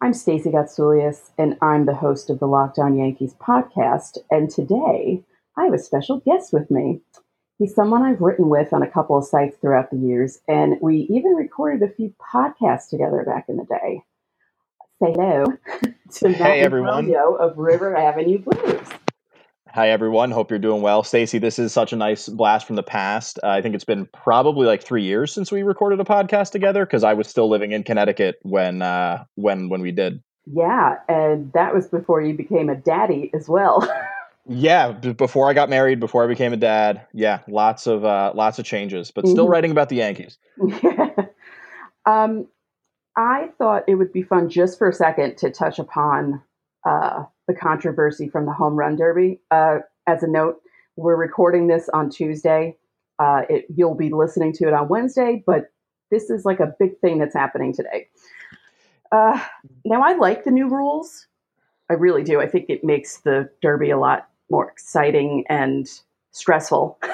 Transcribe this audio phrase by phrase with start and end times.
[0.00, 4.18] I'm Stacey Gotsulias, and I'm the host of the Locked On Yankees podcast.
[4.30, 5.22] And today,
[5.56, 7.00] I have a special guest with me.
[7.58, 11.06] He's someone I've written with on a couple of sites throughout the years, and we
[11.08, 14.02] even recorded a few podcasts together back in the day.
[15.02, 15.46] Say hello
[16.12, 17.14] to Matt Hey, everyone.
[17.40, 18.86] Of River Avenue Blues.
[19.76, 20.30] Hi, everyone.
[20.30, 21.02] Hope you're doing well.
[21.02, 23.38] Stacey, this is such a nice blast from the past.
[23.42, 26.86] Uh, I think it's been probably like three years since we recorded a podcast together
[26.86, 30.22] because I was still living in Connecticut when uh, when when we did.
[30.46, 33.86] Yeah, and that was before you became a daddy as well.
[34.48, 37.04] Yeah, b- before I got married, before I became a dad.
[37.12, 39.50] Yeah, lots of uh, lots of changes, but still Mhm.
[39.50, 40.38] writing about the Yankees.
[40.82, 41.10] Yeah.
[42.06, 42.46] um,
[43.16, 46.42] I thought it would be fun just for a second to touch upon
[46.86, 49.40] uh, the controversy from the home run derby.
[49.50, 50.60] Uh, as a note,
[50.96, 52.76] we're recording this on Tuesday.
[53.18, 55.72] Uh, it, you'll be listening to it on Wednesday, but
[56.10, 58.08] this is like a big thing that's happening today.
[59.10, 59.40] Uh,
[59.84, 61.26] now, I like the new rules.
[61.90, 62.40] I really do.
[62.40, 65.88] I think it makes the derby a lot more exciting and
[66.36, 66.98] stressful.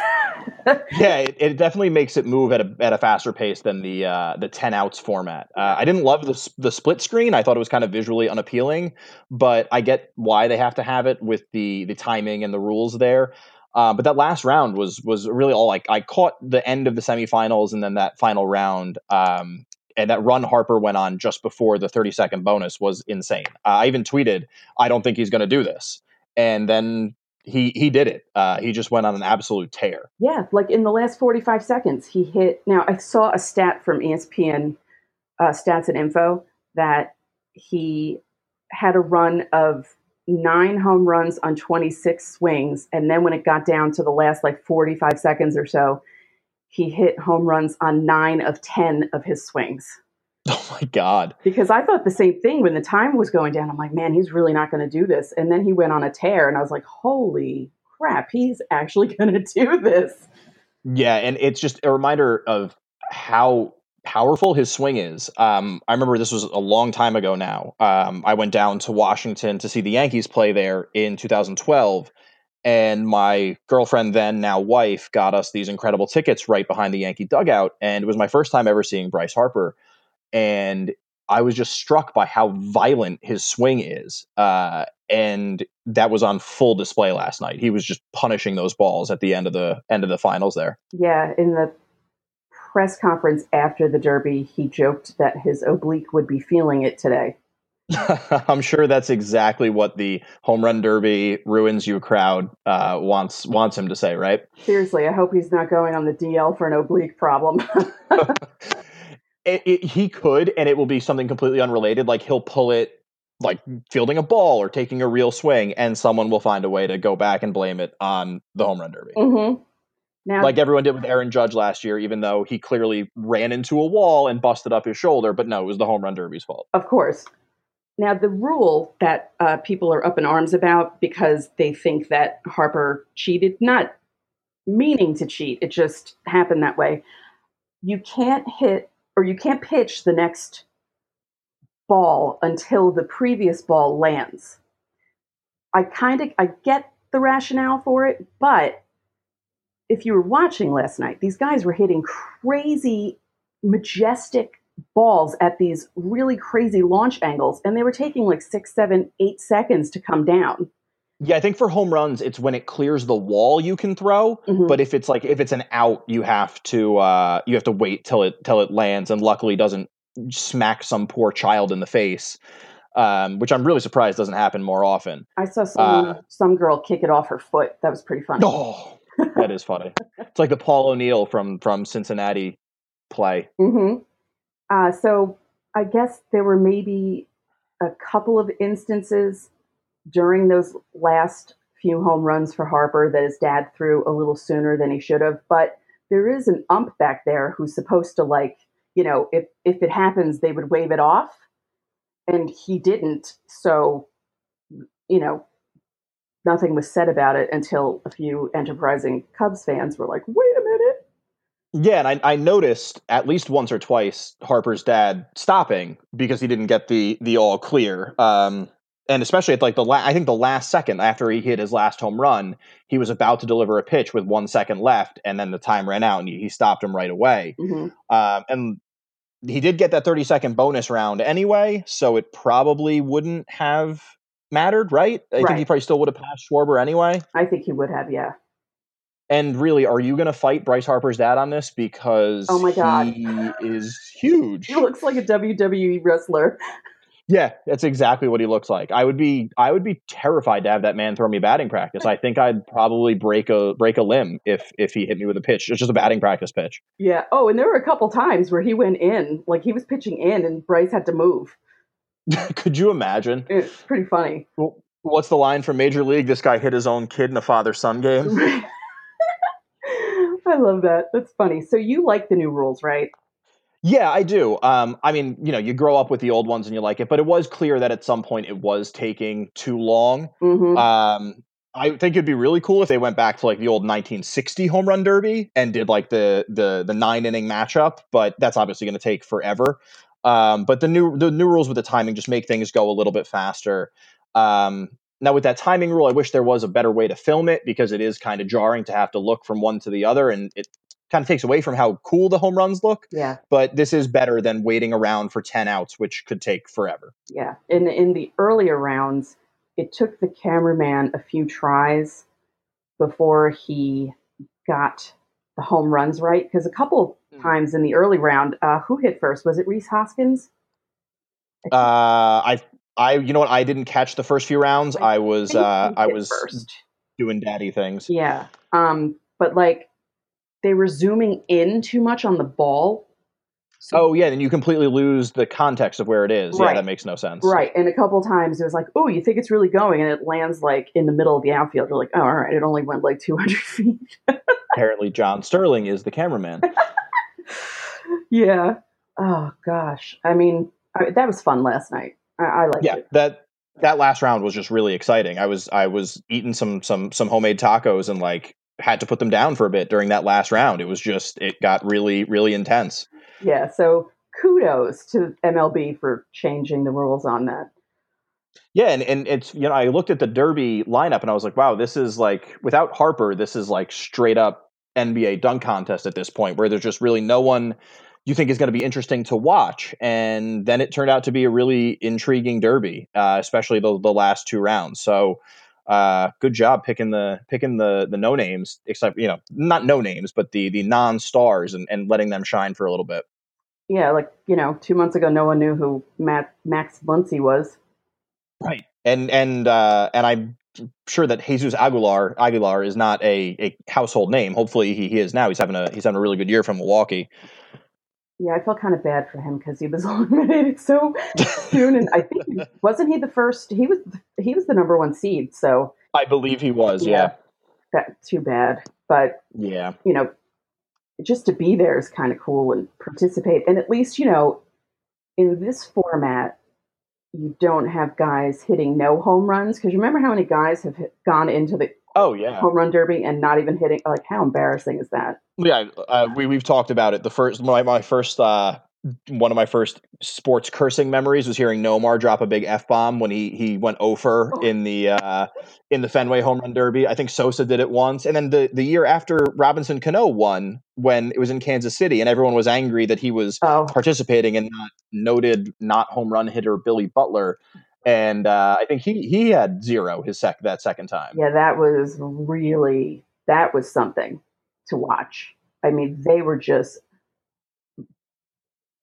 [0.66, 4.04] Yeah, it, it definitely makes it move at a at a faster pace than the
[4.04, 5.48] uh, the ten outs format.
[5.56, 7.34] Uh, I didn't love the the split screen.
[7.34, 8.92] I thought it was kind of visually unappealing,
[9.30, 12.60] but I get why they have to have it with the the timing and the
[12.60, 13.32] rules there.
[13.74, 16.94] Uh, but that last round was was really all like I caught the end of
[16.94, 18.98] the semifinals and then that final round.
[19.10, 19.66] Um,
[19.96, 23.44] and that run Harper went on just before the 30 second bonus was insane.
[23.64, 24.44] Uh, I even tweeted,
[24.78, 26.00] I don't think he's going to do this.
[26.34, 28.24] And then he he did it.
[28.34, 30.10] Uh, he just went on an absolute tear.
[30.18, 32.62] Yeah, like in the last 45 seconds, he hit.
[32.66, 34.76] Now, I saw a stat from ESPN
[35.38, 36.44] uh, Stats and Info
[36.74, 37.14] that
[37.52, 38.18] he
[38.70, 39.86] had a run of
[40.26, 42.88] nine home runs on 26 swings.
[42.92, 46.02] And then when it got down to the last like 45 seconds or so,
[46.68, 49.86] he hit home runs on nine of 10 of his swings.
[50.48, 51.34] Oh my god.
[51.44, 53.70] Because I thought the same thing when the time was going down.
[53.70, 55.32] I'm like, man, he's really not going to do this.
[55.36, 59.14] And then he went on a tear, and I was like, holy crap, he's actually
[59.16, 60.12] going to do this.
[60.84, 62.74] Yeah, and it's just a reminder of
[63.10, 65.30] how powerful his swing is.
[65.36, 67.74] Um, I remember this was a long time ago now.
[67.78, 72.10] Um, I went down to Washington to see the Yankees play there in 2012,
[72.64, 77.26] and my girlfriend, then now wife, got us these incredible tickets right behind the Yankee
[77.26, 79.76] dugout, and it was my first time ever seeing Bryce Harper,
[80.32, 80.92] and
[81.28, 84.26] I was just struck by how violent his swing is.
[84.36, 87.58] Uh, and that was on full display last night.
[87.58, 90.54] He was just punishing those balls at the end of the end of the finals
[90.54, 90.78] there.
[90.92, 91.72] Yeah, in the
[92.72, 97.36] press conference after the Derby, he joked that his oblique would be feeling it today.
[98.48, 103.76] I'm sure that's exactly what the home run derby ruins you crowd uh, wants wants
[103.76, 104.44] him to say, right?
[104.64, 107.60] Seriously, I hope he's not going on the DL for an oblique problem.
[109.44, 112.06] It, it, he could, and it will be something completely unrelated.
[112.06, 113.00] Like he'll pull it,
[113.40, 116.86] like fielding a ball or taking a real swing, and someone will find a way
[116.86, 119.12] to go back and blame it on the home run derby.
[119.16, 119.54] hmm
[120.24, 123.80] Now, Like everyone did with Aaron Judge last year, even though he clearly ran into
[123.80, 125.32] a wall and busted up his shoulder.
[125.32, 126.68] But no, it was the home run derby's fault.
[126.72, 127.24] Of course.
[127.98, 132.40] Now, the rule that uh, people are up in arms about because they think that
[132.46, 133.94] Harper cheated, not
[134.66, 137.02] meaning to cheat, it just happened that way.
[137.82, 140.64] You can't hit or you can't pitch the next
[141.88, 144.58] ball until the previous ball lands.
[145.74, 148.82] I kind of I get the rationale for it, but
[149.88, 153.18] if you were watching last night, these guys were hitting crazy,
[153.62, 154.62] majestic
[154.94, 159.40] balls at these really crazy launch angles, and they were taking like six, seven, eight
[159.40, 160.70] seconds to come down.
[161.24, 164.40] Yeah, I think for home runs, it's when it clears the wall you can throw.
[164.48, 164.66] Mhm.
[164.66, 167.72] But if it's like if it's an out, you have to uh, you have to
[167.72, 169.88] wait till it till it lands, and luckily doesn't
[170.30, 172.38] smack some poor child in the face,
[172.96, 175.26] um, which I'm really surprised doesn't happen more often.
[175.36, 177.76] I saw some Uh, some girl kick it off her foot.
[177.82, 178.42] That was pretty funny.
[178.44, 178.98] Oh,
[179.36, 179.92] that is funny.
[180.18, 182.58] It's like the Paul O'Neill from from Cincinnati
[183.10, 183.48] play.
[183.58, 183.98] hmm
[184.70, 185.38] Uh, so
[185.74, 187.26] I guess there were maybe
[187.80, 189.50] a couple of instances
[190.10, 194.76] during those last few home runs for Harper that his dad threw a little sooner
[194.76, 195.40] than he should have.
[195.48, 195.78] But
[196.10, 198.58] there is an ump back there who's supposed to like,
[198.94, 201.36] you know, if if it happens, they would wave it off,
[202.26, 203.34] and he didn't.
[203.46, 204.08] So,
[205.08, 205.46] you know,
[206.44, 210.60] nothing was said about it until a few enterprising Cubs fans were like, "Wait a
[210.60, 211.06] minute."
[211.72, 216.46] Yeah, and I, I noticed at least once or twice Harper's dad stopping because he
[216.46, 218.14] didn't get the the all clear.
[218.18, 218.68] Um,
[219.12, 221.72] and especially at like the la- I think the last second after he hit his
[221.72, 222.56] last home run,
[222.88, 225.88] he was about to deliver a pitch with one second left, and then the time
[225.88, 227.54] ran out, and he, he stopped him right away.
[227.58, 228.80] hmm Um, and
[229.46, 234.02] he did get that 30 second bonus round anyway, so it probably wouldn't have
[234.50, 235.20] mattered, right?
[235.32, 237.20] I think he probably still would have passed Schwarber anyway.
[237.34, 238.32] I think he would have, yeah.
[239.28, 241.70] And really, are you going to fight Bryce Harper's dad on this?
[241.70, 243.06] Because Oh my God.
[243.06, 243.26] he
[243.62, 244.66] is huge.
[244.68, 246.58] He looks like a WWE wrestler.
[247.28, 248.90] Yeah, that's exactly what he looks like.
[248.90, 252.04] I would be, I would be terrified to have that man throw me batting practice.
[252.04, 255.36] I think I'd probably break a break a limb if if he hit me with
[255.36, 255.70] a pitch.
[255.70, 256.82] It's just a batting practice pitch.
[256.98, 257.24] Yeah.
[257.30, 260.18] Oh, and there were a couple times where he went in, like he was pitching
[260.18, 261.56] in, and Bryce had to move.
[262.56, 263.46] Could you imagine?
[263.48, 264.48] It's pretty funny.
[264.56, 266.28] Well, What's the line from Major League?
[266.28, 268.38] This guy hit his own kid in a father son game.
[270.46, 271.06] I love that.
[271.12, 271.60] That's funny.
[271.62, 273.10] So you like the new rules, right?
[273.82, 274.58] Yeah, I do.
[274.62, 277.00] Um, I mean, you know, you grow up with the old ones and you like
[277.00, 280.28] it, but it was clear that at some point it was taking too long.
[280.40, 280.76] Mm-hmm.
[280.76, 281.42] Um,
[281.74, 284.66] I think it'd be really cool if they went back to like the old 1960
[284.66, 288.84] home run derby and did like the the the nine inning matchup, but that's obviously
[288.84, 289.80] going to take forever.
[290.22, 292.92] Um, but the new the new rules with the timing just make things go a
[292.92, 293.90] little bit faster.
[294.34, 297.48] Um, now with that timing rule, I wish there was a better way to film
[297.48, 300.04] it because it is kind of jarring to have to look from one to the
[300.04, 300.68] other, and it
[301.12, 303.06] kind of takes away from how cool the home runs look.
[303.12, 303.36] yeah.
[303.50, 307.12] But this is better than waiting around for 10 outs, which could take forever.
[307.28, 307.54] Yeah.
[307.68, 309.36] In in the earlier rounds,
[309.76, 312.24] it took the cameraman a few tries
[312.98, 314.12] before he
[314.66, 315.12] got
[315.56, 316.44] the home runs right.
[316.50, 317.40] Because a couple Hmm.
[317.40, 319.46] times in the early round, uh, who hit first?
[319.46, 320.50] Was it Rhys Hoskins?
[321.70, 321.76] Uh,
[322.44, 322.60] I,
[322.96, 323.48] I, you know what?
[323.50, 324.96] I didn't catch the first few rounds.
[324.96, 326.72] I was, uh, I was first.
[327.18, 328.10] doing daddy things.
[328.10, 328.46] Yeah.
[328.72, 329.88] Um, but like
[330.62, 333.08] they were zooming in too much on the ball.
[333.78, 336.56] So, Oh yeah, then you completely lose the context of where it is.
[336.58, 337.44] Yeah, that makes no sense.
[337.44, 337.72] right.
[337.74, 340.20] And a couple times it was like, oh, you think it's really going, and it
[340.24, 341.88] lands like in the middle of the outfield.
[341.88, 344.18] You're like, oh, all right, it only went like 200 feet.
[344.72, 346.62] Apparently, John Sterling is the cameraman.
[348.30, 348.74] yeah.
[349.18, 350.16] Oh gosh.
[350.24, 352.16] I mean, I, that was fun last night.
[352.38, 353.08] I, I liked yeah, it.
[353.12, 353.46] that
[353.80, 355.38] that last round was just really exciting.
[355.38, 359.18] I was I was eating some some some homemade tacos and like had to put
[359.18, 360.80] them down for a bit during that last round.
[360.80, 363.08] It was just it got really really intense.
[363.42, 363.70] Yeah.
[363.70, 367.70] So kudos to MLB for changing the rules on that.
[368.74, 371.44] Yeah, and, and it's you know I looked at the Derby lineup and I was
[371.44, 376.06] like, wow, this is like without Harper, this is like straight up NBA dunk contest
[376.06, 377.74] at this point, where there's just really no one
[378.24, 379.94] you think is going to be interesting to watch.
[380.00, 384.12] And then it turned out to be a really intriguing Derby, uh, especially the the
[384.12, 385.00] last two rounds.
[385.00, 385.40] So.
[385.86, 390.00] Uh, good job picking the picking the the no names, except you know not no
[390.00, 393.24] names, but the the non stars and, and letting them shine for a little bit.
[393.88, 397.76] Yeah, like you know, two months ago, no one knew who Matt Max Muncy was.
[398.62, 398.84] Right.
[399.04, 400.56] And and uh, and I'm
[401.06, 404.54] sure that Jesus Aguilar Aguilar is not a, a household name.
[404.54, 405.48] Hopefully he, he is now.
[405.48, 407.28] He's having a he's having a really good year from Milwaukee.
[408.44, 411.14] Yeah, I felt kind of bad for him because he was eliminated so
[411.70, 412.44] soon, and I think
[412.82, 413.70] wasn't he the first?
[413.72, 413.98] He was
[414.40, 417.06] he was the number one seed, so I believe he was.
[417.06, 417.32] Yeah.
[417.92, 418.82] that too bad.
[419.08, 419.92] But Yeah.
[420.04, 420.30] you know,
[421.22, 424.60] just to be there is kind of cool and participate, and at least you know,
[425.36, 426.58] in this format,
[427.32, 431.14] you don't have guys hitting no home runs because remember how many guys have hit,
[431.24, 432.60] gone into the Oh yeah.
[432.60, 434.00] home run derby and not even hitting?
[434.06, 435.40] Like how embarrassing is that?
[435.58, 435.84] Yeah.
[436.08, 437.22] Uh, we we've talked about it.
[437.22, 438.78] The first my my first uh
[439.28, 443.18] one of my first sports cursing memories was hearing Nomar drop a big f bomb
[443.18, 444.60] when he he went over Oh.
[444.60, 445.48] in the uh,
[445.90, 447.08] in the Fenway Home Run Derby.
[447.08, 450.80] I think Sosa did it once, and then the the year after Robinson Cano won
[450.94, 454.56] when it was in Kansas City, and everyone was angry that he was Oh, participating
[454.56, 457.58] and not noted not home run hitter Billy Butler.
[458.04, 461.34] And uh, I think he he had zero his sec that second time.
[461.36, 464.40] yeah, that was really that was something
[464.88, 465.54] to watch.
[465.84, 466.98] I mean, they were just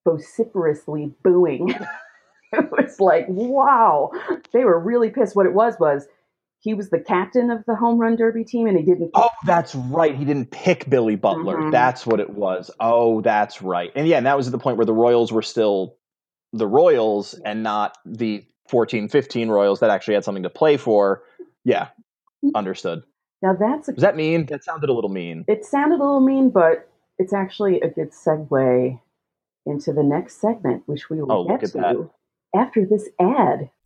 [0.06, 1.70] vociferously booing.
[2.52, 4.10] it was like, wow,
[4.52, 5.36] they were really pissed.
[5.36, 6.06] What it was was
[6.60, 9.10] he was the captain of the home run derby team, and he didn't.
[9.14, 10.14] Oh, that's right.
[10.14, 11.56] He didn't pick Billy Butler.
[11.56, 11.72] Mhm.
[11.72, 12.70] That's what it was.
[12.80, 13.90] Oh, that's right.
[13.94, 15.96] And yeah, and that was at the point where the Royals were still
[16.52, 21.22] the Royals and not the 14 15 Royals that actually had something to play for.
[21.64, 21.88] Yeah,
[22.44, 22.50] mm.
[22.54, 23.02] understood.
[23.42, 24.46] Now that's a Does that mean?
[24.46, 25.44] That sounded a little mean.
[25.48, 28.98] It sounded a little mean, but it's actually a good segue
[29.66, 32.10] into the next segment, which we will Oh, get to that.
[32.54, 33.70] after this ad.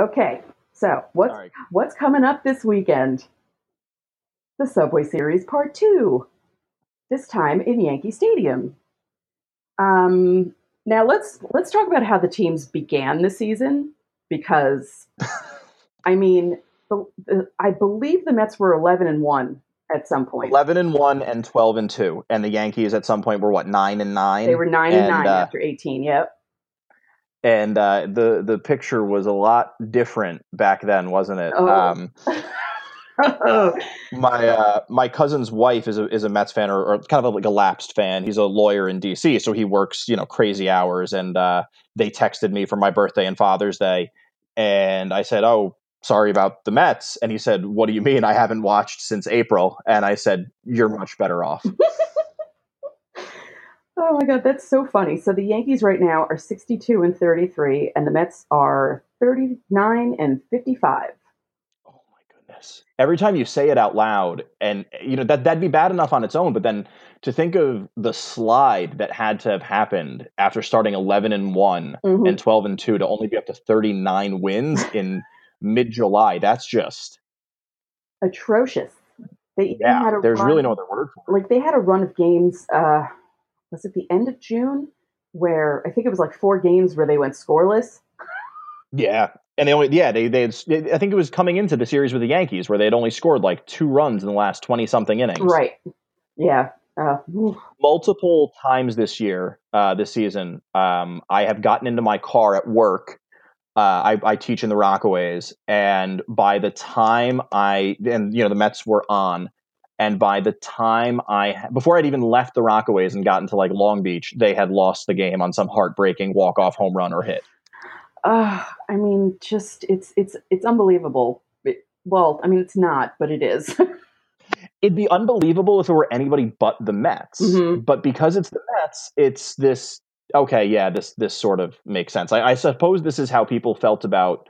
[0.00, 0.40] Okay,
[0.72, 1.34] so what's
[1.70, 3.26] what's coming up this weekend?
[4.58, 6.26] The Subway Series Part Two.
[7.10, 8.76] This time in Yankee Stadium.
[9.78, 10.54] Um,
[10.86, 13.92] now let's let's talk about how the teams began the season
[14.30, 15.06] because,
[16.06, 19.60] I mean, the, the, I believe the Mets were eleven and one
[19.94, 20.50] at some point.
[20.50, 22.24] 11 and 1 and 12 and 2.
[22.30, 24.46] And the Yankees at some point were what, 9 and 9?
[24.46, 26.04] They were nine and, And, nine uh, after eighteen.
[26.04, 26.32] Yep.
[27.42, 31.52] And uh, the the picture was a lot different back then, wasn't it?
[31.56, 31.68] Oh.
[31.68, 32.12] Um,
[34.12, 37.34] my uh, my cousin's wife is a is a Mets fan or, or kind of
[37.34, 38.24] like a lapsed fan.
[38.24, 41.12] He's a lawyer in D.C., so he works you know crazy hours.
[41.12, 41.64] And uh,
[41.96, 44.10] they texted me for my birthday and Father's Day,
[44.56, 48.24] and I said, "Oh, sorry about the Mets." And he said, "What do you mean?
[48.24, 51.64] I haven't watched since April." And I said, "You're much better off."
[54.02, 55.18] Oh my god, that's so funny.
[55.18, 60.40] So the Yankees right now are 62 and 33 and the Mets are 39 and
[60.50, 61.10] 55.
[61.86, 62.82] Oh my goodness.
[62.98, 66.12] Every time you say it out loud, and you know that that'd be bad enough
[66.14, 66.88] on its own, but then
[67.22, 71.98] to think of the slide that had to have happened after starting eleven and one
[72.02, 72.26] Mhm.
[72.26, 75.22] and twelve and two to only be up to thirty nine wins in
[75.60, 77.18] mid July, that's just
[78.22, 78.92] Atrocious.
[79.56, 80.02] They yeah.
[80.02, 81.32] had a There's run, really no other word for it.
[81.32, 83.02] like they had a run of games uh
[83.70, 84.88] was it the end of June
[85.32, 88.00] where I think it was like four games where they went scoreless.
[88.92, 89.30] Yeah.
[89.56, 90.54] And they only yeah, they they had,
[90.92, 93.10] I think it was coming into the series with the Yankees where they had only
[93.10, 95.40] scored like two runs in the last twenty something innings.
[95.40, 95.72] Right.
[96.36, 96.70] Yeah.
[97.00, 97.18] Uh,
[97.80, 102.66] multiple times this year, uh, this season, um, I have gotten into my car at
[102.66, 103.20] work.
[103.76, 108.48] Uh, I, I teach in the Rockaways, and by the time I and you know
[108.48, 109.50] the Mets were on,
[110.00, 113.70] and by the time I before I'd even left the Rockaways and gotten to like
[113.70, 117.22] Long Beach, they had lost the game on some heartbreaking walk off home run or
[117.22, 117.42] hit.
[118.24, 121.42] uh, I mean, just it's it's it's unbelievable.
[121.64, 123.78] It- well, I mean, it's not, but it is.
[124.82, 127.40] It'd be unbelievable if it were anybody but the Mets.
[127.40, 127.84] Mhm.
[127.84, 130.00] But because it's the Mets, it's this
[130.34, 132.32] okay, yeah, this this sort of makes sense.
[132.32, 134.48] I, I suppose this is how people felt about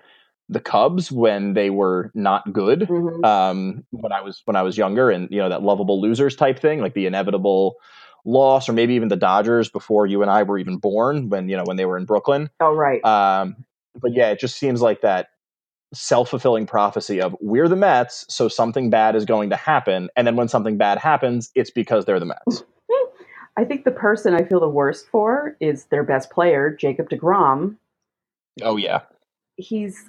[0.50, 2.80] the Cubs when they were not good.
[2.80, 3.24] Mhm.
[3.24, 6.58] Um, when I was when I was younger, and you know that lovable losers type
[6.58, 7.76] thing, like the inevitable
[8.24, 11.56] loss, or maybe even the Dodgers before you and I were even born, when you
[11.56, 12.50] know when they were in Brooklyn.
[12.60, 13.02] Oh, right.
[13.04, 13.64] Um,
[14.00, 15.28] but yeah, it just seems like that
[15.92, 20.36] self-fulfilling prophecy of we're the Mets, so something bad is going to happen, and then
[20.36, 22.64] when something bad happens, it's because they're the Mets.
[23.56, 27.76] I think the person I feel the worst for is their best player, Jacob deGrom.
[28.62, 29.00] oh yeah,
[29.56, 30.08] He's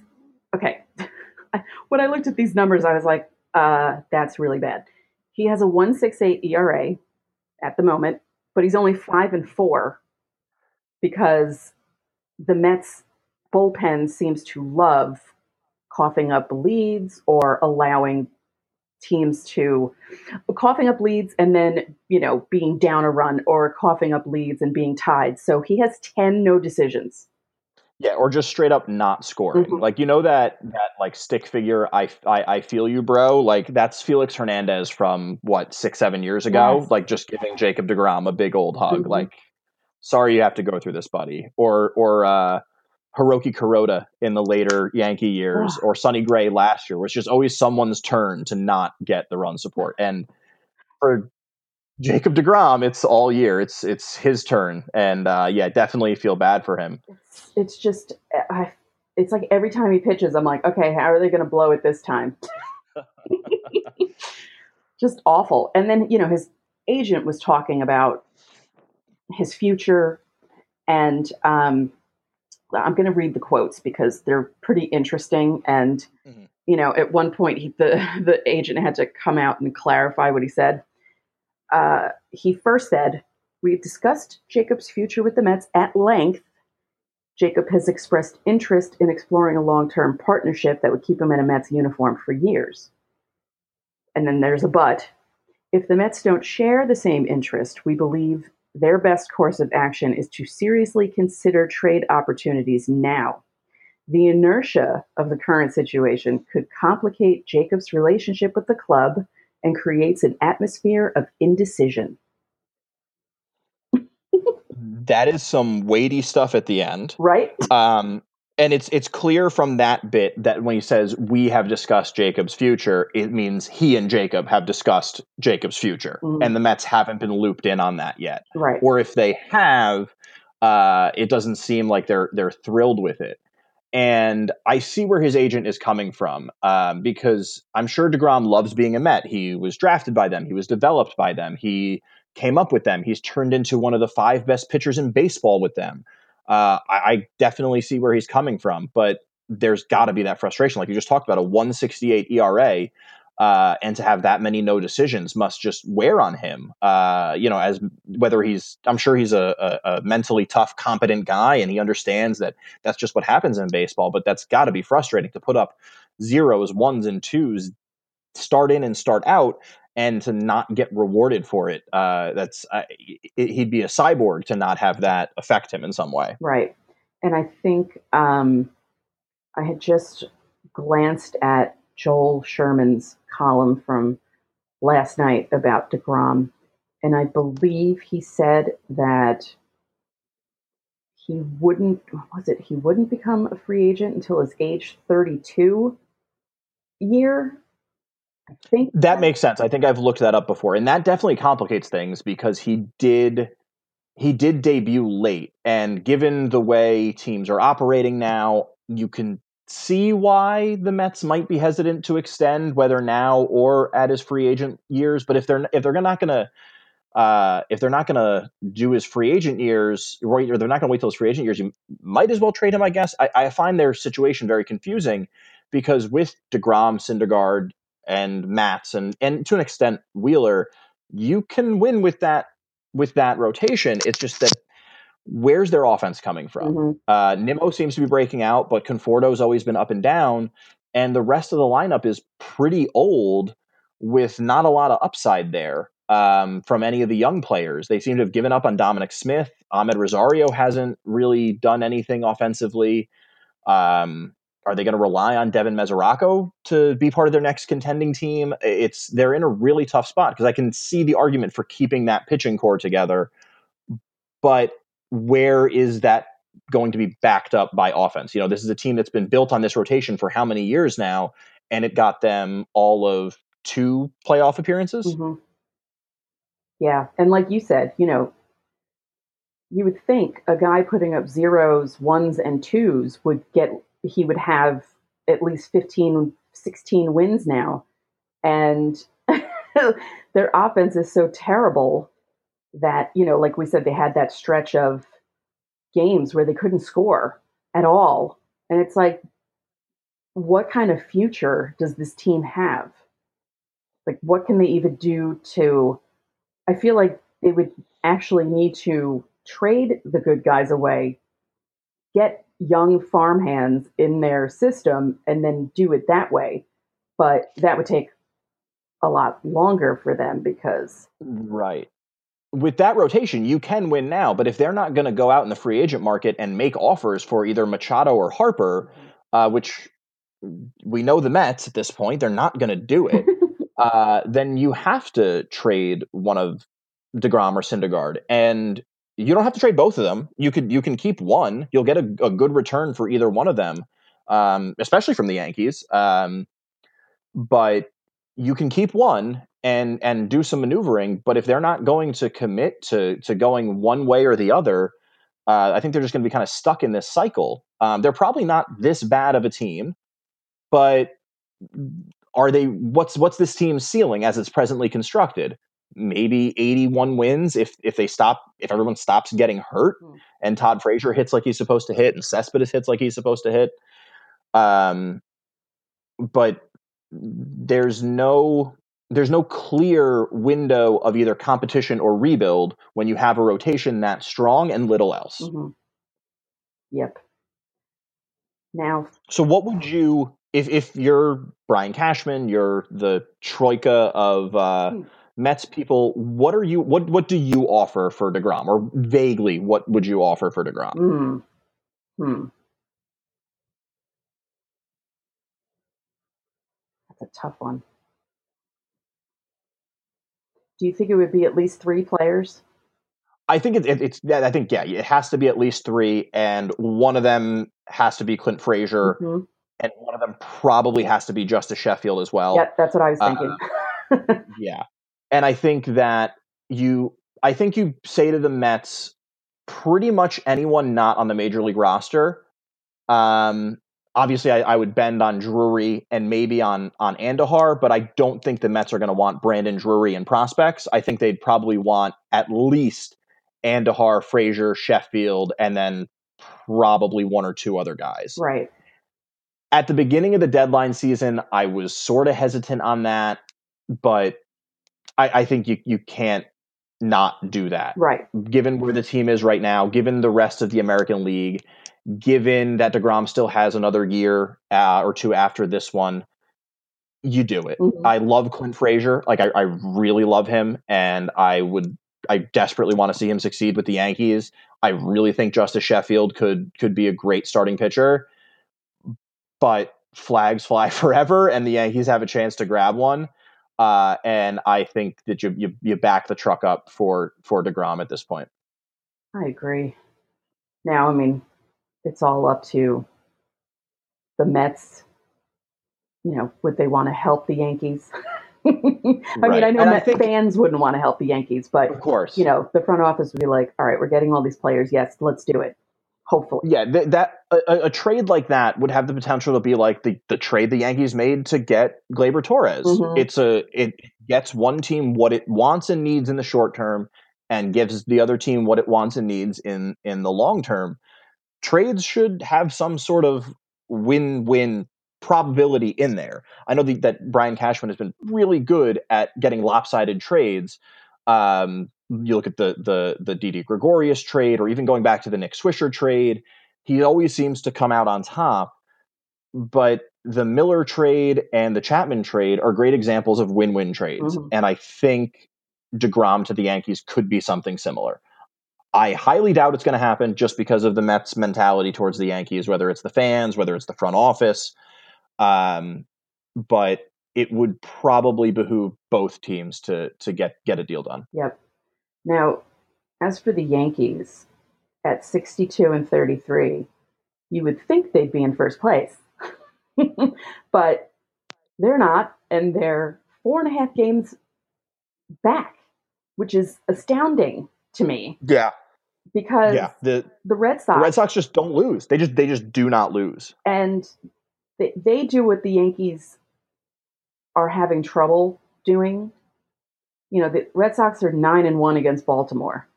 [0.55, 0.83] okay.
[1.89, 4.85] when I looked at these numbers, I was like, uh, that's really bad.
[5.33, 6.95] He has a 168 ERA
[7.63, 8.21] at the moment,
[8.53, 10.01] but he's only five and four
[11.01, 11.73] because
[12.39, 13.03] the Mets
[13.53, 15.19] bullpen seems to love
[15.91, 18.27] coughing up leads or allowing
[19.01, 19.93] teams to
[20.55, 24.61] coughing up leads and then you know being down a run or coughing up leads
[24.61, 27.27] and being tied so he has 10 no decisions
[28.03, 29.65] Yeah, or just straight up not scoring.
[29.65, 29.79] Mhm.
[29.79, 31.87] Like you know that that like stick figure.
[31.93, 33.41] I, I I feel you, bro.
[33.41, 36.79] Like that's Felix Hernandez from what six seven years ago.
[36.81, 36.91] Yes.
[36.91, 39.03] Like just giving Jacob deGrom a big old hug.
[39.03, 39.07] Mhm.
[39.07, 39.33] Like
[39.99, 41.49] sorry you have to go through this, buddy.
[41.57, 42.59] Or or uh,
[43.17, 45.83] Hiroki Kuroda in the later Yankee years, Ugh.
[45.83, 49.57] or Sonny Gray last year, was just always someone's turn to not get the run
[49.57, 49.95] support.
[49.99, 50.27] And
[50.99, 51.29] for
[52.01, 53.61] Jacob deGrom, it's all year.
[53.61, 57.01] It's it's his turn, and uh, yeah, definitely feel bad for him.
[57.07, 58.13] It's, it's just,
[58.49, 58.71] I,
[59.15, 61.71] it's like every time he pitches, I'm like, okay, how are they going to blow
[61.71, 62.35] it this time?
[64.99, 65.71] just awful.
[65.75, 66.49] And then, you know, his
[66.87, 68.25] agent was talking about
[69.33, 70.19] his future,
[70.87, 71.91] and um,
[72.73, 75.61] I'm going to read the quotes because they're pretty interesting.
[75.65, 76.47] And, Mhm.
[76.65, 80.31] you know, at one point, he, the, the agent had to come out and clarify
[80.31, 80.83] what he said.
[81.71, 83.23] Uh, he first said,
[83.63, 86.41] We've discussed Jacob's future with the Mets at length.
[87.37, 91.39] Jacob has expressed interest in exploring a long term partnership that would keep him in
[91.39, 92.89] a Mets uniform for years.
[94.15, 95.07] And then there's a but.
[95.71, 100.13] If the Mets don't share the same interest, we believe their best course of action
[100.13, 103.43] is to seriously consider trade opportunities now.
[104.07, 109.25] The inertia of the current situation could complicate Jacob's relationship with the club
[109.63, 112.17] and creates an atmosphere of indecision.
[115.05, 117.15] That is some weighty stuff at the end.
[117.19, 117.51] Right?
[117.69, 118.21] Um,
[118.57, 122.53] and it's it's clear from that bit that when he says we have discussed Jacob's
[122.53, 126.45] future, it means he and Jacob have discussed Jacob's future, Mhm.
[126.45, 128.43] and the Mets haven't been looped in on that yet.
[128.55, 128.79] Right.
[128.83, 130.13] Or if they have,
[130.61, 133.39] uh, it doesn't seem like they're they're thrilled with it.
[133.93, 138.73] And I see where his agent is coming from um, because I'm sure deGrom loves
[138.73, 139.25] being a Met.
[139.25, 140.45] He was drafted by them.
[140.45, 141.57] He was developed by them.
[141.57, 142.01] He
[142.35, 143.03] came up with them.
[143.03, 146.05] He's turned into one of the five best pitchers in baseball with them.
[146.47, 149.19] Uh, I, I definitely see where he's coming from, but
[149.49, 152.87] there's got to be that frustration, like you just talked about, a 168 ERA,
[153.41, 156.71] uh, and to have that many no decisions must just wear on him.
[156.79, 161.25] Uh, you know, as whether he's, I'm sure he's a, a, a mentally tough, competent
[161.25, 164.11] guy, and he understands that that's just what happens in baseball.
[164.11, 165.75] But that's got to be frustrating to put up
[166.21, 167.71] zeros, ones, and twos,
[168.35, 169.57] start in and start out,
[169.95, 171.81] and to not get rewarded for it.
[171.91, 172.83] Uh, that's uh,
[173.37, 176.37] he'd be a cyborg to not have that affect him in some way.
[176.39, 176.75] Right.
[177.23, 178.69] And I think um,
[179.57, 180.25] I had just
[180.73, 184.19] glanced at Joel Sherman's column from
[184.81, 186.49] last night about deGrom,
[187.03, 189.55] and I believe he said that
[191.15, 195.97] he wouldn't, what was it, he wouldn't become a free agent until his age 32
[196.99, 197.57] year.
[198.49, 199.59] I think That makes sense.
[199.59, 203.49] I think I've looked that up before, and that definitely complicates things because he did
[204.15, 209.39] he did debut late, and given the way teams are operating now, you can
[209.71, 214.47] see why the Mets might be hesitant to extend, whether now or at his free
[214.47, 215.23] agent years.
[215.23, 216.49] But if they're if they're not going to
[217.15, 220.87] uh, if they're not going to do his free agent years, or they're not going
[220.87, 222.81] to wait till his free agent years, you might as well trade him.
[222.81, 225.27] I guess I, I find their situation very confusing
[225.71, 227.71] because with deGrom, Syndergaard,
[228.07, 230.67] and Matz, and and to an extent Wheeler,
[231.11, 232.47] you can win with that
[232.93, 233.99] with that rotation.
[234.05, 234.51] It's just that
[235.25, 236.73] where's their offense coming from?
[236.73, 236.99] Mhm.
[237.07, 240.51] Uh, Nimmo seems to be breaking out, but Conforto's always been up and down,
[240.93, 243.55] and the rest of the lineup is pretty old
[243.99, 247.87] with not a lot of upside there um, from any of the young players.
[247.87, 249.51] They seem to have given up on Dominic Smith.
[249.71, 253.09] Amed Rosario hasn't really done anything offensively.
[253.67, 254.33] Um,
[254.65, 258.13] are they going to rely on Devin Mesoraco to be part of their next contending
[258.13, 258.53] team?
[258.61, 262.05] It's they're in a really tough spot because I can see the argument for keeping
[262.05, 263.31] that pitching core together,
[264.41, 264.71] but
[265.11, 266.27] where is that
[266.71, 268.33] going to be backed up by offense?
[268.33, 270.63] You know, this is a team that's been built on this rotation for how many
[270.63, 271.33] years now,
[271.69, 275.05] and it got them all of two playoff appearances.
[275.05, 275.39] Mhm.
[276.79, 278.33] Yeah, and like you said, you know,
[279.69, 283.71] you would think a guy putting up zeros, ones, and twos would get,
[284.03, 284.85] he would have
[285.27, 287.85] at least 15, 16 wins now.
[288.43, 289.01] And
[290.33, 292.09] their offense is so terrible
[292.73, 295.05] that, you know, like we said, they had that stretch of
[295.93, 297.41] games where they couldn't score
[297.73, 298.39] at all.
[298.69, 299.21] And it's like,
[300.33, 302.91] what kind of future does this team have?
[304.07, 305.99] Like, what can they even do to?
[306.67, 307.71] I feel like they would
[308.03, 311.19] actually need to trade the good guys away,
[312.15, 316.65] get young farmhands in their system, and then do it that way.
[317.17, 318.09] But that would take
[319.03, 321.89] a lot longer for them because Right.
[322.51, 324.33] With that rotation, you can win now.
[324.33, 326.75] But if they're not going to go out in the free agent market and make
[326.75, 328.91] offers for either Machado or Harper,
[329.31, 329.87] uh, which
[330.83, 333.25] we know the Mets at this point, they're not going to do it.
[333.77, 336.65] uh, then you have to trade one of
[337.15, 338.83] deGrom or Syndergaard, and
[339.17, 340.29] you don't have to trade both of them.
[340.37, 341.67] You could you can keep one.
[341.71, 343.85] You'll get a, a good return for either one of them,
[344.27, 345.85] um, especially from the Yankees.
[345.91, 346.47] Um,
[347.33, 347.91] but
[348.35, 351.21] you can keep one and and do some maneuvering.
[351.25, 354.91] But if they're not going to commit to to going one way or the other,
[355.47, 357.65] uh, I think they're just going to be kind of stuck in this cycle.
[357.81, 359.95] Um, they're probably not this bad of a team,
[360.71, 361.11] but
[362.35, 362.65] are they?
[362.65, 365.57] What's what's this team's ceiling as it's presently constructed?
[365.95, 370.15] Maybe 81 wins if if they stop if everyone stops getting hurt Hmm.
[370.41, 373.43] and Todd Frazier hits like he's supposed to hit and Cespedes hits like he's supposed
[373.43, 373.71] to hit.
[374.53, 375.21] Um,
[376.19, 376.61] but
[377.11, 378.75] there's no
[379.09, 384.23] there's no clear window of either competition or rebuild when you have a rotation that
[384.23, 385.39] strong and little else.
[385.41, 385.73] Mhm.
[386.91, 387.17] Yep.
[388.73, 394.91] Now, So what would you if if you're Brian Cashman, you're the troika of uh,
[394.91, 395.01] Hmm.
[395.37, 398.67] Mets people, what are you what what do you offer for deGrom?
[398.67, 400.93] Or vaguely what would you offer for deGrom?
[400.93, 401.37] hmm,
[402.23, 402.45] hmm.
[407.21, 407.83] A tough one.
[410.79, 412.61] Do you think it would be at least three players?
[413.47, 415.85] I think it, it, it's yeah, I think yeah, it has to be at least
[415.85, 419.45] three, and one of them has to be Clint Frazier, Mhm.
[419.79, 422.55] and one of them probably has to be Justus Sheffield as well.
[422.55, 424.45] Yeah, that's what I was uh, thinking.
[424.59, 424.83] Yeah.
[425.31, 426.35] And I think that
[426.69, 429.15] you I think you say to the Mets
[429.67, 432.41] pretty much anyone not on the major league roster.
[433.07, 433.77] Um
[434.15, 438.43] obviously I, I would bend on Drury and maybe on on Andujar, but I don't
[438.43, 440.87] think the Mets are gonna want Brandon Drury and prospects.
[440.91, 443.15] I think they'd probably want at least
[443.63, 446.07] Andujar, Frazier, Sheffield, and then
[446.65, 448.69] probably one or two other guys right.
[449.71, 453.39] at the beginning of the deadline season, I was sort of hesitant on that,
[454.01, 454.37] but
[455.17, 456.45] I, I think you you can't
[457.01, 457.95] not do that.
[457.97, 458.27] Right.
[458.43, 461.63] Given where the team is right now, given the rest of the American League,
[462.17, 466.25] given that deGrom still has another year uh, or two after this one,
[467.23, 467.77] you do it.
[467.79, 468.01] Mhm.
[468.03, 469.23] I love Clint Frazier.
[469.27, 471.97] Like I, I really love him, and I would
[472.29, 474.51] I desperately want to see him succeed with the Yankees.
[474.81, 478.27] I really think Justus Sheffield could could be a great starting pitcher,
[479.59, 483.29] but flags fly forever, and the Yankees have a chance to grab one.
[483.79, 488.01] Uh, and I think that you, you you back the truck up for for deGrom
[488.01, 488.49] at this point.
[489.35, 489.95] I agree.
[490.83, 491.41] Now, I mean,
[492.03, 493.05] it's all up to
[494.37, 495.03] the Mets.
[496.23, 498.09] You know, would they want to help the Yankees?
[498.65, 501.99] I mean, I know I think- fans wouldn't want to help the Yankees, but Of
[501.99, 504.55] course, you know, the front office would be like, "All right, we're getting all these
[504.57, 504.91] players.
[504.91, 505.75] Yes, let's do it."
[506.27, 509.73] Hopefully, yeah, th- that a, a- trade like that would have the potential to be
[509.75, 512.85] like the, the trade the Yankees made to get Gleyber Torres.
[512.85, 513.17] Mhm.
[513.17, 513.95] It's a it
[514.29, 517.09] gets one team what it wants and needs in the short term,
[517.49, 520.99] and gives the other team what it wants and needs in in the long term.
[521.61, 523.53] Trades should have some sort of
[523.89, 524.87] win win
[525.21, 526.43] probability in there.
[526.67, 530.79] I know the, that Brian Cashman has been really good at getting lopsided trades.
[531.27, 535.29] Um, you look at the the the Didi Gregorius trade, or even going back to
[535.29, 536.43] the Nick Swisher trade.
[536.83, 538.73] He always seems to come out on top.
[539.53, 544.49] But the Miller trade and the Chapman trade are great examples of win-win trades, Mhm.
[544.51, 545.49] and I think
[545.95, 548.21] deGrom to the Yankees could be something similar.
[548.93, 552.25] I highly doubt it's going to happen just because of the Mets' mentality towards the
[552.25, 554.73] Yankees, whether it's the fans, whether it's the front office.
[555.39, 556.05] Um,
[556.55, 556.99] but
[557.33, 561.25] it would probably behoove both teams to to get get a deal done.
[561.31, 561.57] Yep.
[562.25, 562.63] Now,
[563.21, 564.45] as for the Yankees,
[565.05, 566.85] at 62 and 33,
[567.49, 569.15] you would think they'd be in first place.
[570.71, 571.11] but
[571.79, 574.35] they're not, and they're four and a half games
[575.43, 575.77] back,
[576.35, 578.71] which is astounding to me Yeah,
[579.33, 579.91] because yeah.
[580.01, 582.07] The, the Red Sox the Red Sox just don't lose.
[582.07, 583.55] They just they just do not lose.
[583.65, 584.07] and
[584.79, 586.37] they, they do what the Yankees
[587.55, 589.31] are having trouble doing.
[590.29, 592.87] You know, the Red Sox are nine and one against Baltimore,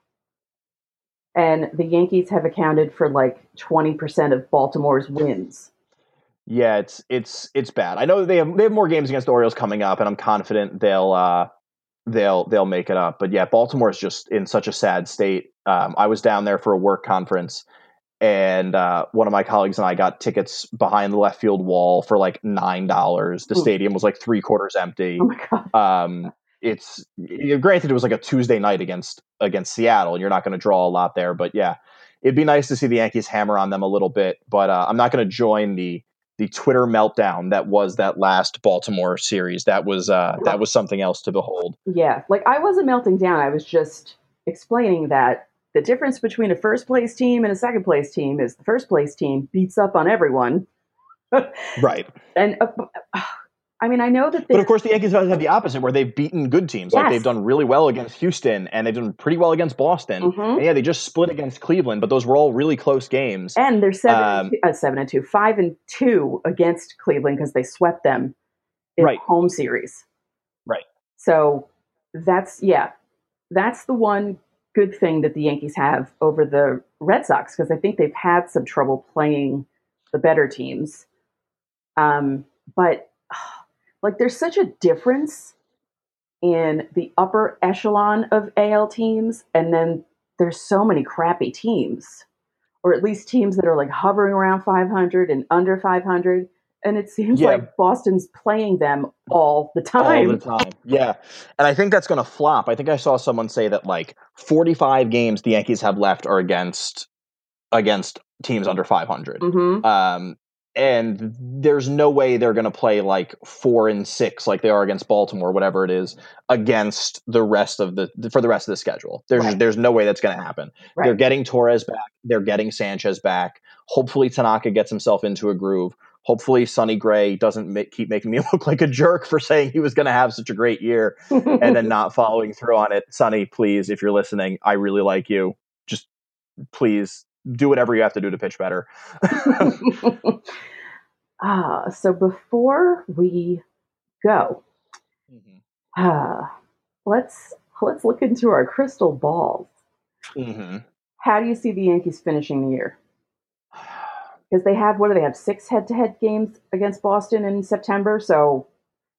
[1.35, 5.71] and the Yankees have accounted for like twenty percent of Baltimore's wins.
[6.47, 7.99] Yeah, it's it's it's bad.
[7.99, 10.15] I know they have they have more games against the Orioles coming up, and I'm
[10.15, 11.49] confident they'll uh,
[12.07, 13.19] they'll they'll make it up.
[13.19, 15.54] But yeah, Baltimore is just in such a sad state.
[15.67, 17.65] Um, I was down there for a work conference,
[18.21, 22.03] and uh, one of my colleagues and I got tickets behind the left field wall
[22.03, 23.47] for like nine dollars.
[23.47, 23.61] The Ooh.
[23.61, 25.19] stadium was like three quarters empty.
[25.21, 25.75] Oh my god!
[25.75, 26.33] Um,
[26.65, 27.05] it's
[27.61, 30.15] granted it was like a Tuesday night against against Seattle.
[30.15, 31.77] And you're not going to draw a lot there, but yeah,
[32.23, 34.39] it'd be nice to see the Yankees hammer on them a little bit.
[34.49, 36.03] But uh, I'm not going to join the
[36.37, 39.65] the Twitter meltdown that was that last Baltimore series.
[39.65, 41.77] That was uh, that was something else to behold.
[41.85, 43.39] Yeah, like I wasn't melting down.
[43.39, 47.85] I was just explaining that the difference between a first place team and a second
[47.85, 50.67] place team is the first place team beats up on everyone.
[51.83, 52.09] right.
[52.37, 52.69] And uh,
[53.81, 54.47] I mean, I know that.
[54.49, 56.93] But of course, the Yankees have the opposite, where they've beaten good teams.
[56.95, 57.03] Yes.
[57.03, 60.23] Like they've done really well against Houston, and they've done pretty well against Boston.
[60.23, 60.41] Mm-hmm.
[60.41, 63.55] And yeah, they just split against Cleveland, but those were all really close games.
[63.57, 67.37] And they're seven, um, and two, uh, seven and two, five and two against Cleveland
[67.37, 68.35] because they swept them
[68.97, 69.19] in right.
[69.19, 70.05] home series.
[70.67, 70.85] Right.
[71.17, 71.69] So
[72.15, 72.93] that's yeah,
[73.51, 74.39] that's the one
[74.75, 78.51] good thing that the Yankees have over the Red Sox because I think they've had
[78.51, 79.67] some trouble playing
[80.13, 81.07] the better teams.
[81.97, 82.45] Um,
[82.77, 83.11] but
[84.03, 85.55] like, there's such a difference
[86.43, 90.05] in the upper echelon of AL teams, and then
[90.39, 92.25] there's so many crappy teams,
[92.83, 96.49] or at least teams that are like hovering around 500 and under 500
[96.85, 97.49] and it seems yeah.
[97.49, 100.31] like Boston's playing them all the time.
[100.31, 100.73] All the time.
[100.85, 101.15] Yeah.
[101.59, 102.69] And I think that's going to flop.
[102.69, 106.39] I think I saw someone say that like 45 games the Yankees have left are
[106.39, 107.09] against
[107.73, 109.41] against teams under 500.
[109.41, 109.85] Mm-hmm.
[109.85, 110.37] Um,
[110.77, 114.83] and there's no way they're going to play like 4 and 6 like they are
[114.83, 116.17] against Baltimore whatever it is
[116.49, 119.25] against the rest of the for the rest of the schedule.
[119.29, 119.59] There's right.
[119.59, 120.71] there's no way that's going to happen.
[120.97, 121.07] Right.
[121.07, 123.63] They're getting Torres back, they're getting Sanchez back.
[123.87, 125.95] Hopefully Tanaka gets himself into a groove
[126.25, 129.81] hopefully Sonny Gray doesn't make, keep making me look like a jerk for saying he
[129.81, 133.05] was going to have such a great year and then not following through on it.
[133.11, 135.55] Sonny, please, if you're listening, I really like you.
[135.87, 136.09] Just
[136.73, 138.87] please do whatever you have to do to pitch better.
[141.43, 143.63] ah, so before we
[144.23, 144.63] go,
[145.33, 145.59] mm-hmm.
[146.03, 146.47] uh,
[147.05, 149.67] let's let's look into our crystal balls.
[150.35, 150.79] Mm-hmm.
[151.19, 152.99] How do you see the Yankees finishing the year?
[154.51, 158.67] Because they have what do they have six head-to-head games against Boston in September, so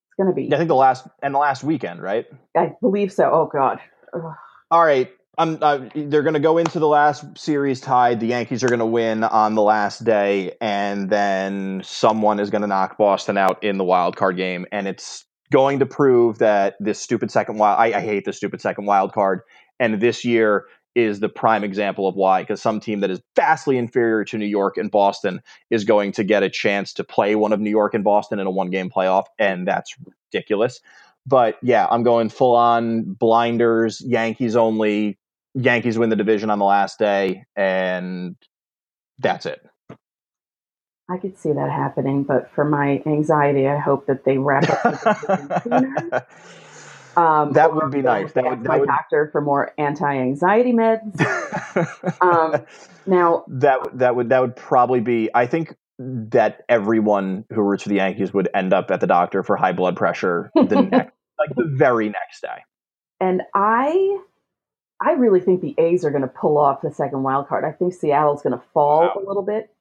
[0.08, 0.54] it's going to be.
[0.54, 2.26] I think the last and the last weekend, right?
[2.56, 3.30] I believe so.
[3.32, 3.80] Oh God.
[4.14, 4.34] Ugh.
[4.72, 5.12] All right.
[5.38, 8.22] I'm, uh, they're going to go into the last series tied.
[8.22, 12.62] The Yankees are going to win on the last day, and then someone is going
[12.62, 16.76] to knock Boston out in the wild card game, and it's going to prove that
[16.80, 17.78] this stupid second wild.
[17.80, 19.42] I, I hate this stupid second wild card,
[19.78, 23.78] and this year is the prime example of why, because some team that is vastly
[23.78, 27.52] inferior to New York and Boston is going to get a chance to play one
[27.52, 29.94] of New York and Boston in a one game playoff, and that's
[30.34, 30.80] ridiculous.
[31.28, 35.18] But yeah, I'm going full on blinders, Yankees only.
[35.54, 38.36] Yankees win the division on the last day, and
[39.20, 39.66] that's it.
[41.10, 44.82] I could see that happening, but for my anxiety, I hope that they wrap up
[44.84, 46.28] the sooner.
[47.18, 48.34] Um, that would be nice.
[48.34, 48.88] That would, that my would...
[48.88, 51.22] doctor for more anti-anxiety meds.
[52.22, 52.66] um,
[53.06, 55.30] now that that would that would probably be.
[55.34, 59.44] I think that everyone who roots for the Yankees would end up at the doctor
[59.44, 62.64] for high blood pressure the next, like the very next day.
[63.22, 64.20] And I,
[65.02, 67.64] I really think the A's are going to pull off the second wild card.
[67.64, 69.14] I think Seattle's going to fall wow.
[69.16, 69.74] a little bit.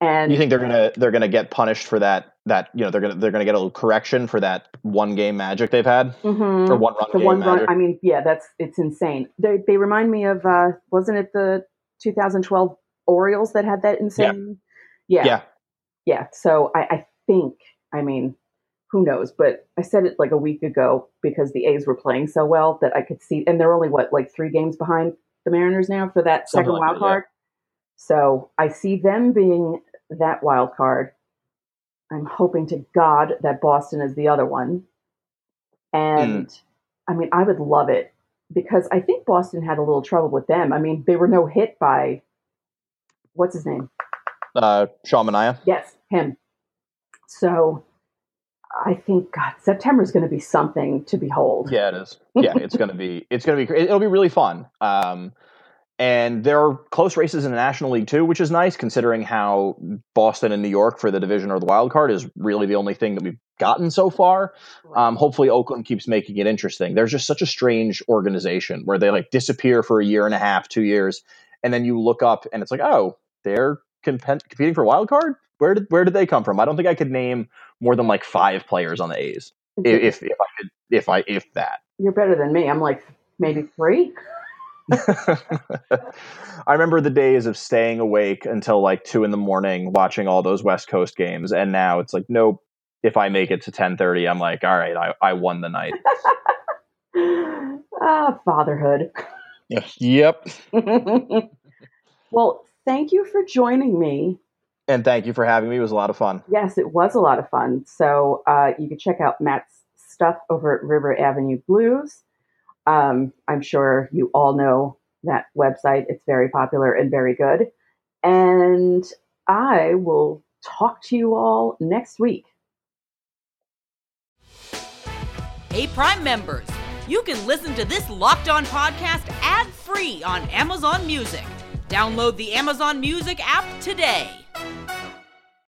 [0.00, 3.00] And you think they're gonna they're gonna get punished for that that you know they're
[3.00, 6.70] gonna they're gonna get a little correction for that one game magic they've had mm-hmm.
[6.70, 7.66] or one run the one magic.
[7.66, 7.70] run.
[7.70, 9.28] I mean, yeah, that's it's insane.
[9.38, 11.64] They they remind me of uh wasn't it the
[12.02, 14.58] 2012 Orioles that had that insane?
[15.08, 15.40] Yeah, yeah, yeah.
[16.04, 16.26] yeah.
[16.32, 17.54] So I, I think
[17.94, 18.36] I mean
[18.90, 19.32] who knows?
[19.32, 22.78] But I said it like a week ago because the A's were playing so well
[22.82, 26.10] that I could see, and they're only what like three games behind the Mariners now
[26.10, 27.24] for that Something second like wild card.
[27.26, 27.30] Yeah.
[27.96, 29.80] So I see them being
[30.10, 31.12] that wild card.
[32.10, 34.84] I'm hoping to God that Boston is the other one.
[35.92, 36.60] And mm.
[37.08, 38.12] I mean, I would love it
[38.52, 40.72] because I think Boston had a little trouble with them.
[40.72, 42.22] I mean, they were no hit by
[43.32, 43.90] what's his name?
[44.54, 45.58] Uh, Sean Manaea.
[45.66, 46.36] Yes, him.
[47.28, 47.84] So
[48.84, 51.70] I think God, September is going to be something to behold.
[51.70, 52.18] Yeah, it is.
[52.34, 53.26] Yeah, it's going to be.
[53.30, 53.80] It's going to be.
[53.80, 54.66] It'll be really fun.
[54.80, 55.32] Um,
[55.98, 59.76] and there are close races in the National League too, which is nice considering how
[60.14, 62.92] Boston and New York for the division or the wild card is really the only
[62.92, 64.52] thing that we've gotten so far.
[64.94, 66.94] Um, hopefully, Oakland keeps making it interesting.
[66.94, 70.38] There's just such a strange organization where they like disappear for a year and a
[70.38, 71.22] half, two years,
[71.62, 75.34] and then you look up and it's like, oh, they're comp- competing for wild card.
[75.58, 76.60] Where did where did they come from?
[76.60, 77.48] I don't think I could name
[77.80, 81.50] more than like five players on the A's, if if I could, if I if
[81.54, 81.80] that.
[81.98, 82.68] You're better than me.
[82.68, 83.06] I'm like
[83.38, 84.12] maybe three.
[84.92, 90.42] I remember the days of staying awake until like two in the morning watching all
[90.42, 92.62] those West Coast games, and now it's like, nope.
[93.02, 95.68] If I make it to ten thirty, I'm like, all right, I, I won the
[95.68, 95.92] night.
[98.00, 99.10] Ah, fatherhood.
[99.98, 100.46] Yep.
[102.30, 104.38] well, thank you for joining me.
[104.86, 105.76] And thank you for having me.
[105.76, 106.44] It was a lot of fun.
[106.48, 107.84] Yes, it was a lot of fun.
[107.84, 112.22] So uh, you can check out Matt's stuff over at River Avenue Blues.
[112.86, 116.06] Um, I'm sure you all know that website.
[116.08, 117.68] It's very popular and very good.
[118.22, 119.04] And
[119.48, 122.44] I will talk to you all next week.
[125.70, 126.66] Hey, Prime members,
[127.06, 131.44] you can listen to this Locked On podcast ad free on Amazon Music.
[131.88, 134.30] Download the Amazon Music app today.